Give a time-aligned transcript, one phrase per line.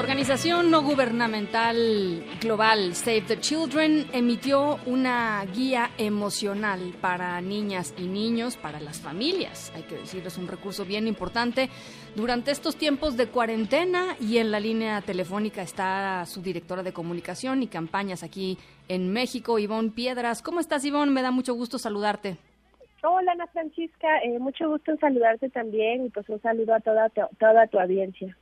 [0.00, 8.06] La organización no gubernamental global Save the Children emitió una guía emocional para niñas y
[8.06, 9.70] niños, para las familias.
[9.76, 11.68] Hay que decir, es un recurso bien importante
[12.16, 17.62] durante estos tiempos de cuarentena y en la línea telefónica está su directora de comunicación
[17.62, 18.56] y campañas aquí
[18.88, 20.40] en México, Ivonne Piedras.
[20.40, 21.12] ¿Cómo estás, Ivonne?
[21.12, 22.38] Me da mucho gusto saludarte.
[23.02, 24.08] Hola, Ana Francisca.
[24.22, 28.34] Eh, mucho gusto en saludarte también y pues un saludo a toda, toda tu audiencia.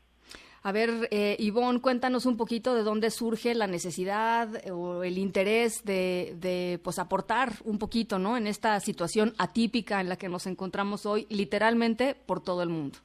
[0.68, 5.82] A ver, eh, Ivonne, cuéntanos un poquito de dónde surge la necesidad o el interés
[5.82, 8.36] de, de, pues, aportar un poquito, ¿no?
[8.36, 12.98] En esta situación atípica en la que nos encontramos hoy, literalmente por todo el mundo.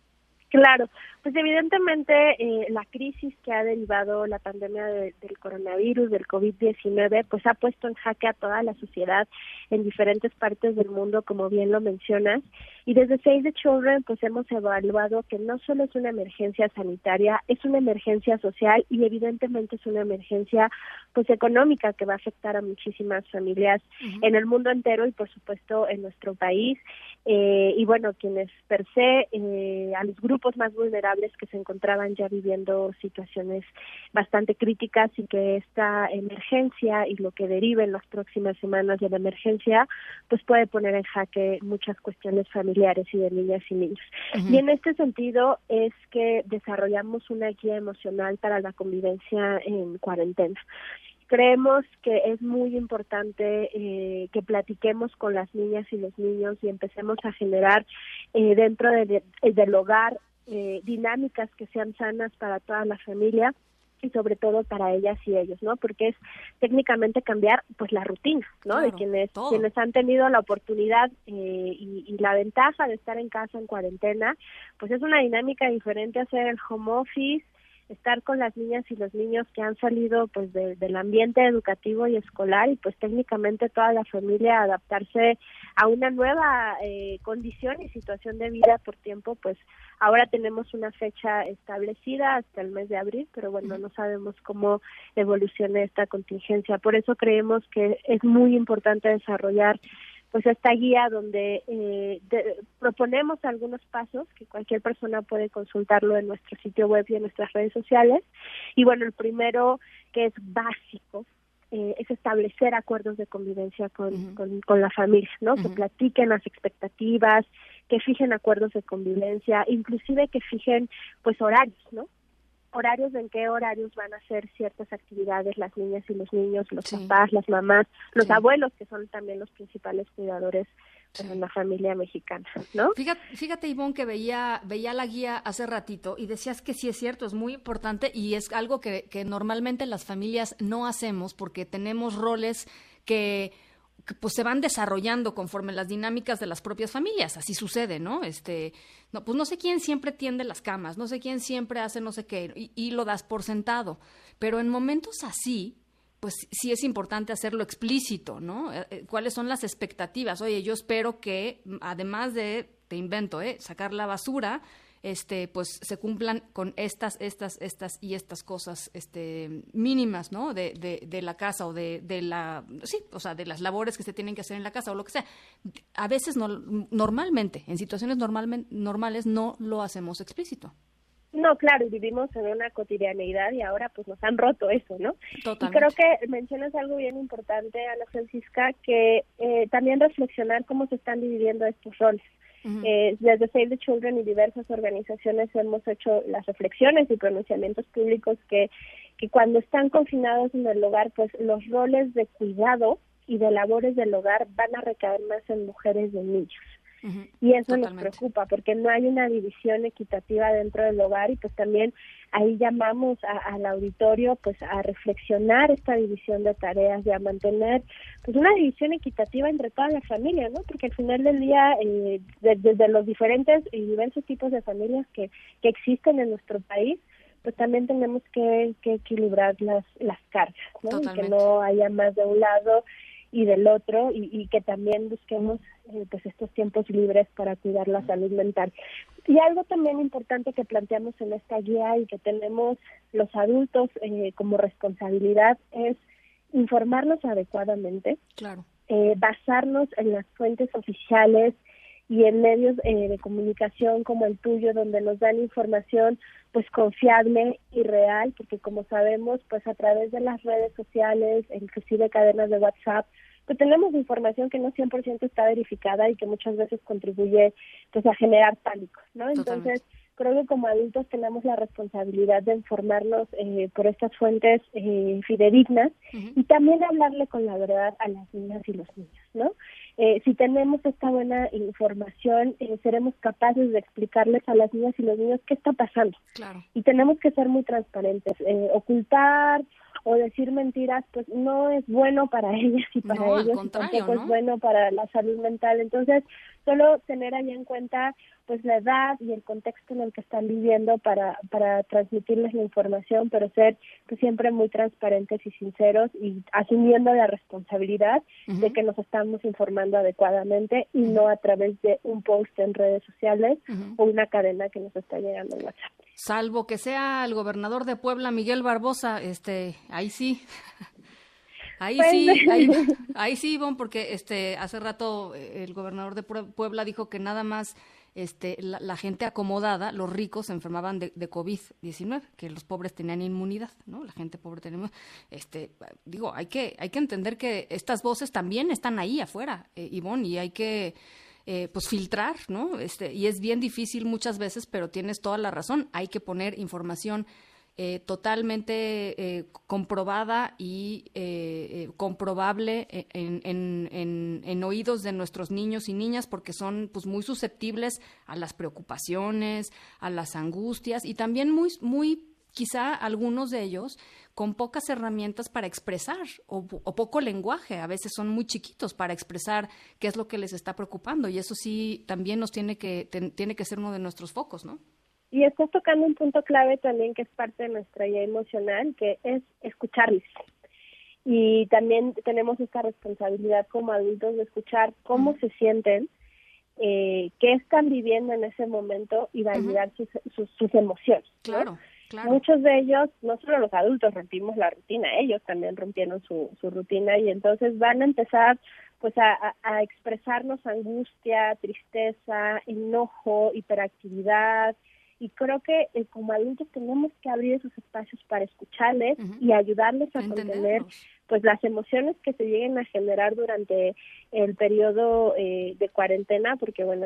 [0.53, 0.87] Claro,
[1.23, 7.43] pues evidentemente eh, la crisis que ha derivado la pandemia del coronavirus, del COVID-19, pues
[7.47, 9.27] ha puesto en jaque a toda la sociedad
[9.71, 12.43] en diferentes partes del mundo, como bien lo mencionas.
[12.85, 17.41] Y desde Save the Children, pues hemos evaluado que no solo es una emergencia sanitaria,
[17.47, 20.69] es una emergencia social y evidentemente es una emergencia
[21.13, 23.81] pues económica que va a afectar a muchísimas familias
[24.21, 26.77] en el mundo entero y por supuesto en nuestro país.
[27.25, 32.15] Eh, y bueno, quienes per se, eh, a los grupos más vulnerables que se encontraban
[32.15, 33.63] ya viviendo situaciones
[34.11, 39.09] bastante críticas y que esta emergencia y lo que derive en las próximas semanas de
[39.09, 39.87] la emergencia,
[40.27, 44.05] pues puede poner en jaque muchas cuestiones familiares y de niñas y niños.
[44.35, 50.59] Y en este sentido es que desarrollamos una guía emocional para la convivencia en cuarentena
[51.33, 56.69] creemos que es muy importante eh, que platiquemos con las niñas y los niños y
[56.69, 57.87] empecemos a generar
[58.35, 63.53] eh, dentro de, del hogar eh, dinámicas que sean sanas para toda la familia
[64.01, 65.77] y sobre todo para ellas y ellos, ¿no?
[65.77, 66.15] Porque es
[66.59, 68.81] técnicamente cambiar pues la rutina, ¿no?
[68.81, 73.57] de quienes quienes han tenido la oportunidad y, y, la ventaja de estar en casa
[73.57, 74.35] en cuarentena,
[74.77, 77.45] pues es una dinámica diferente hacer el home office,
[77.93, 82.17] estar con las niñas y los niños que han salido pues del ambiente educativo y
[82.17, 85.39] escolar y pues técnicamente toda la familia adaptarse
[85.75, 89.57] a una nueva eh, condición y situación de vida por tiempo pues
[89.99, 94.81] ahora tenemos una fecha establecida hasta el mes de abril pero bueno no sabemos cómo
[95.15, 96.77] evolucione esta contingencia.
[96.77, 99.79] Por eso creemos que es muy importante desarrollar
[100.33, 102.19] pues esta guía donde eh,
[102.79, 107.53] proponemos algunos pasos que cualquier persona puede consultarlo en nuestro sitio web y en nuestras
[107.53, 108.23] redes sociales.
[108.75, 109.79] Y bueno, el primero
[110.11, 111.27] que es básico
[111.69, 115.53] eh, es establecer acuerdos de convivencia con, con, la familia, ¿no?
[115.53, 117.45] Que platiquen las expectativas,
[117.87, 120.89] que fijen acuerdos de convivencia, inclusive que fijen
[121.21, 122.07] pues horarios, ¿no?
[122.73, 126.89] Horarios en qué horarios van a hacer ciertas actividades las niñas y los niños, los
[126.89, 130.67] papás, las mamás, los abuelos, que son también los principales cuidadores
[131.19, 132.91] en la familia mexicana, ¿no?
[132.95, 136.97] Fíjate, fíjate Ivonne, que veía, veía la guía hace ratito y decías que sí es
[136.97, 141.65] cierto, es muy importante y es algo que, que normalmente las familias no hacemos porque
[141.65, 142.67] tenemos roles
[143.05, 143.51] que
[144.19, 148.23] pues se van desarrollando conforme las dinámicas de las propias familias, así sucede, ¿no?
[148.23, 148.73] Este,
[149.11, 152.11] no, pues no sé quién siempre tiende las camas, no sé quién siempre hace no
[152.11, 153.99] sé qué, y, lo das por sentado,
[154.39, 155.77] pero en momentos así,
[156.19, 158.73] pues sí es importante hacerlo explícito, ¿no?
[158.73, 160.41] Eh, eh, ¿Cuáles son las expectativas?
[160.41, 163.57] Oye, yo espero que, además de, te invento, ¿eh?
[163.59, 164.61] sacar la basura,
[165.03, 170.53] este, pues se cumplan con estas, estas, estas y estas cosas este, mínimas, ¿no?
[170.53, 174.03] De, de, la casa o de, de, la, sí, o sea, de las labores que
[174.03, 175.25] se tienen que hacer en la casa o lo que sea.
[175.93, 180.73] A veces, no, normalmente, en situaciones normalmente, normales, no lo hacemos explícito.
[181.33, 185.15] No, claro, vivimos en una cotidianeidad y ahora pues nos han roto eso, ¿no?
[185.35, 190.95] Y creo que mencionas algo bien importante, Ana Francisca, que eh, también reflexionar cómo se
[190.95, 192.21] están dividiendo estos roles.
[192.65, 198.37] Eh, desde Save the Children y diversas organizaciones hemos hecho las reflexiones y pronunciamientos públicos
[198.49, 198.69] que,
[199.17, 203.95] que cuando están confinados en el hogar, pues los roles de cuidado y de labores
[203.95, 206.17] del hogar van a recaer más en mujeres y
[207.41, 211.53] Y eso nos preocupa porque no hay una división equitativa dentro del hogar y pues
[211.53, 211.93] también
[212.31, 217.83] ahí llamamos al auditorio pues a reflexionar esta división de tareas y a mantener
[218.23, 220.61] pues una división equitativa entre toda la familia, ¿no?
[220.63, 225.29] Porque al final del día eh, desde los diferentes y diversos tipos de familias que,
[225.61, 226.99] que existen en nuestro país
[227.41, 231.01] pues también tenemos que, que equilibrar las, las cargas, ¿no?
[231.01, 232.85] Y que no haya más de un lado
[233.33, 235.59] y del otro y, que también busquemos
[235.91, 238.71] eh, pues estos tiempos libres para cuidar la salud mental.
[239.27, 242.77] Y algo también importante que planteamos en esta guía y que tenemos
[243.11, 245.97] los adultos eh, como responsabilidad es
[246.53, 248.63] informarnos adecuadamente, claro.
[248.87, 251.55] Eh, basarnos en las fuentes oficiales
[252.09, 256.19] y en medios eh, de comunicación como el tuyo, donde nos dan información
[256.51, 262.09] pues confiable y real, porque como sabemos, pues a través de las redes sociales, inclusive
[262.09, 263.07] cadenas de WhatsApp,
[263.45, 267.53] pues tenemos información que no 100% está verificada y que muchas veces contribuye
[267.91, 269.29] pues a generar pánico, ¿no?
[269.29, 269.83] Entonces,
[270.15, 275.91] creo que como adultos tenemos la responsabilidad de informarnos eh, por estas fuentes eh, fidedignas
[276.11, 279.51] y también hablarle con la verdad a las niñas y los niños, ¿no?
[279.97, 285.03] Eh, si tenemos esta buena información, eh, seremos capaces de explicarles a las niñas y
[285.03, 286.17] los niños qué está pasando.
[286.33, 286.63] Claro.
[286.73, 288.33] Y tenemos que ser muy transparentes.
[288.41, 289.61] Eh, ocultar
[290.03, 294.27] o decir mentiras, pues no es bueno para ellas y para ellos, y tampoco es
[294.27, 295.79] bueno para la salud mental.
[295.79, 296.23] Entonces,
[296.65, 298.15] solo tener ahí en cuenta
[298.45, 302.61] pues la edad y el contexto en el que están viviendo para, para transmitirles la
[302.61, 303.77] información, pero ser
[304.07, 309.97] pues, siempre muy transparentes y sinceros y asumiendo la responsabilidad de que nos estamos informando
[309.97, 313.59] adecuadamente y no a través de un post en redes sociales
[313.97, 315.91] o una cadena que nos está llegando en WhatsApp.
[316.15, 320.41] Salvo que sea el gobernador de Puebla, Miguel Barbosa, este, ahí sí.
[321.83, 322.27] Ahí pues, sí,
[323.15, 327.43] ahí, sí, Ivonne, porque este hace rato eh, el gobernador de Puebla dijo que nada
[327.43, 327.75] más
[328.15, 333.21] este, la, gente acomodada, los ricos se enfermaban de, de COVID-19, que los pobres tenían
[333.21, 334.03] inmunidad, ¿no?
[334.03, 334.91] La gente pobre tenemos,
[335.31, 335.71] este,
[336.05, 340.27] digo, hay que, hay que entender que estas voces también están ahí afuera, eh, Ivonne,
[340.27, 340.93] y hay que,
[341.45, 342.79] eh, pues filtrar, ¿no?
[342.79, 346.59] Este, y es bien difícil muchas veces, pero tienes toda la razón, hay que poner
[346.59, 347.25] información
[347.75, 355.93] eh, totalmente eh, comprobada y eh, comprobable en, en, en, oídos de nuestros niños y
[355.93, 361.69] niñas porque son pues muy susceptibles a las preocupaciones, a las angustias y también muy,
[361.81, 363.97] muy quizá algunos de ellos
[364.35, 369.69] con pocas herramientas para expresar o, poco lenguaje, a veces son muy chiquitos para expresar
[369.97, 373.55] qué es lo que les está preocupando y eso sí también nos tiene que, tiene
[373.55, 374.79] que ser uno de nuestros focos, ¿no?
[375.33, 379.17] Y estás tocando un punto clave también que es parte de nuestra guía emocional, que
[379.23, 380.21] es escucharles.
[381.25, 386.07] Y también tenemos esta responsabilidad como adultos de escuchar cómo se sienten,
[386.77, 391.25] eh, qué están viviendo en ese momento y validar sus, sus, emociones.
[391.41, 391.79] Claro.
[392.09, 392.29] Claro.
[392.29, 396.69] Muchos de ellos, no solo los adultos rompimos la rutina, ellos también rompieron su, su
[396.69, 398.59] rutina y entonces van a empezar
[398.99, 404.75] pues a, a, expresarnos angustia, tristeza, enojo, hiperactividad,
[405.23, 410.13] y creo que eh, como adultos tenemos que abrir esos espacios para escucharles y ayudarles
[410.13, 410.81] a contener
[411.27, 413.95] pues las emociones que se lleguen a generar durante
[414.33, 417.05] el periodo eh, de cuarentena porque bueno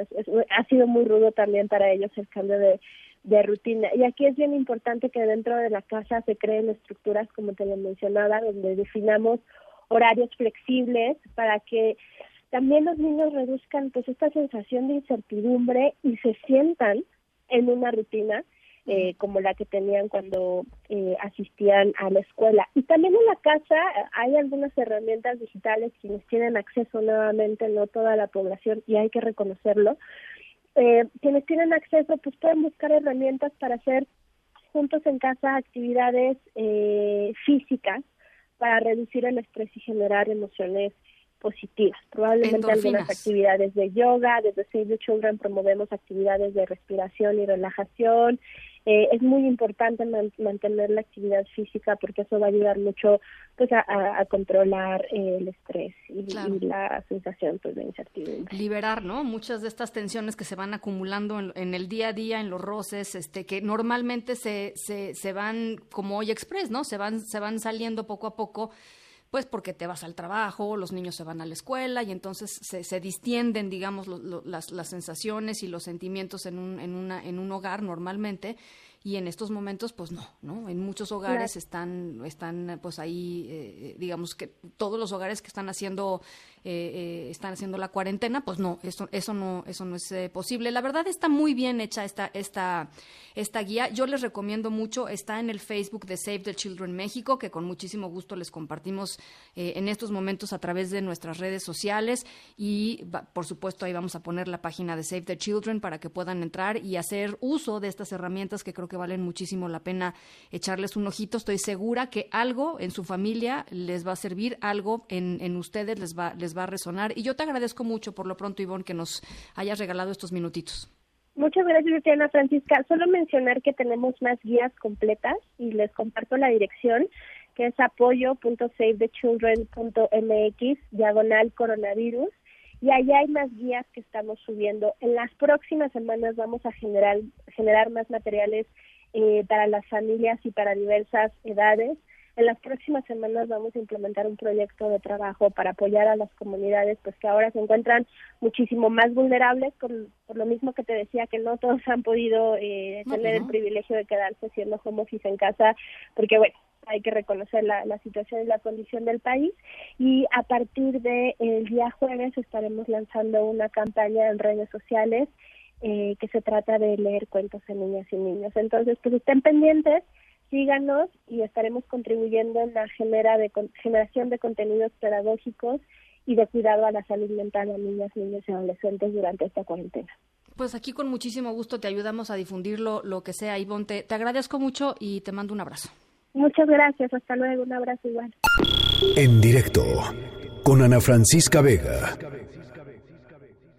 [0.49, 2.79] ha sido muy rudo también para ellos el cambio de,
[3.23, 3.89] de rutina.
[3.93, 7.67] Y aquí es bien importante que dentro de la casa se creen estructuras como te
[7.67, 9.39] lo mencionaba donde definamos
[9.89, 11.97] horarios flexibles para que
[12.49, 17.03] también los niños reduzcan pues esta sensación de incertidumbre y se sientan
[17.49, 18.43] en una rutina
[18.89, 22.69] eh, como la que tenían cuando eh, asistían a la escuela.
[22.73, 27.87] Y también en la casa eh, hay algunas herramientas digitales quienes tienen acceso nuevamente, no
[27.87, 29.97] toda la población, y hay que reconocerlo.
[30.73, 34.07] quienes tienen acceso, pues pueden buscar herramientas para hacer
[34.71, 36.37] juntos en casa actividades
[37.45, 38.03] físicas
[38.57, 40.93] para reducir el estrés y generar emociones
[41.39, 41.99] positivas.
[42.09, 48.39] Probablemente algunas actividades de yoga, desde Save the Children promovemos actividades de respiración y relajación.
[48.89, 50.05] Eh, es muy importante
[50.37, 53.19] mantener la actividad física porque eso va a ayudar mucho
[53.57, 56.23] pues a, controlar eh, el estrés y,
[56.65, 58.57] la sensación pues, de incertidumbre.
[58.57, 59.25] Liberar, ¿no?
[59.25, 62.61] Muchas de estas tensiones que se van acumulando en, el día a día, en los
[62.61, 66.85] roces, este, que normalmente se, se, se van como hoy express, ¿no?
[66.85, 68.71] Se van, se van saliendo poco a poco
[69.31, 72.59] pues porque te vas al trabajo, los niños se van a la escuela y entonces
[72.61, 77.39] se, se distienden, digamos, las, las, sensaciones y los sentimientos en un, en, una, en
[77.39, 78.57] un hogar normalmente
[79.03, 80.69] y en estos momentos pues no, ¿no?
[80.69, 85.69] En muchos hogares están, están pues ahí, eh, digamos que todos los hogares que están
[85.69, 86.21] haciendo,
[86.63, 90.71] eh, eh, están haciendo la cuarentena, pues no, eso, eso no, eso no es posible.
[90.71, 92.89] La verdad está muy bien hecha esta, esta,
[93.35, 93.89] esta guía.
[93.89, 97.65] Yo les recomiendo mucho, está en el Facebook de Save the Children México, que con
[97.65, 99.19] muchísimo gusto les compartimos
[99.55, 102.25] en estos momentos a través de nuestras redes sociales
[102.57, 106.09] y por supuesto ahí vamos a poner la página de Save the Children para que
[106.09, 110.13] puedan entrar y hacer uso de estas herramientas que creo que valen muchísimo la pena
[110.51, 111.37] echarles un ojito.
[111.37, 115.99] Estoy segura que algo en su familia les va a servir, algo en, en ustedes
[115.99, 117.11] les va, les va a resonar.
[117.15, 119.23] Y yo te agradezco mucho por lo pronto, Ivonne, que nos
[119.55, 120.91] hayas regalado estos minutitos.
[121.35, 122.83] Muchas gracias, Ana Francisca.
[122.87, 127.07] Solo mencionar que tenemos más guías completas y les comparto la dirección
[127.53, 132.29] que es apoyo.savethechildren.mx, diagonal coronavirus.
[132.81, 134.93] Y allá hay más guías que estamos subiendo.
[134.99, 137.17] En las próximas semanas vamos a generar,
[137.55, 138.67] generar más materiales
[139.13, 141.97] eh, para las familias y para diversas edades.
[142.35, 146.31] En las próximas semanas vamos a implementar un proyecto de trabajo para apoyar a las
[146.35, 148.05] comunidades pues que ahora se encuentran
[148.41, 153.03] muchísimo más vulnerables por, lo mismo que te decía que no todos han podido eh,
[153.09, 155.75] tener el privilegio de quedarse siendo home office en casa
[156.13, 156.53] porque bueno
[156.87, 159.51] hay que reconocer la, situación y la condición del país
[159.99, 165.29] y a partir del el día jueves estaremos lanzando una campaña en redes sociales
[165.81, 170.03] eh, que se trata de leer cuentos a niñas y niños entonces pues estén pendientes
[170.49, 173.51] síganos y estaremos contribuyendo en la genera de,
[173.83, 175.81] generación de contenidos pedagógicos
[176.25, 180.09] y de cuidado a la salud mental de niñas, niños y adolescentes durante esta cuarentena.
[180.55, 183.59] Pues aquí con muchísimo gusto te ayudamos a difundirlo, lo que sea.
[183.59, 185.89] Ivonne, te, te agradezco mucho y te mando un abrazo.
[186.37, 188.31] Muchas gracias, hasta luego, un abrazo igual.
[189.15, 189.83] En directo
[190.63, 192.15] con Ana Francisca Vega.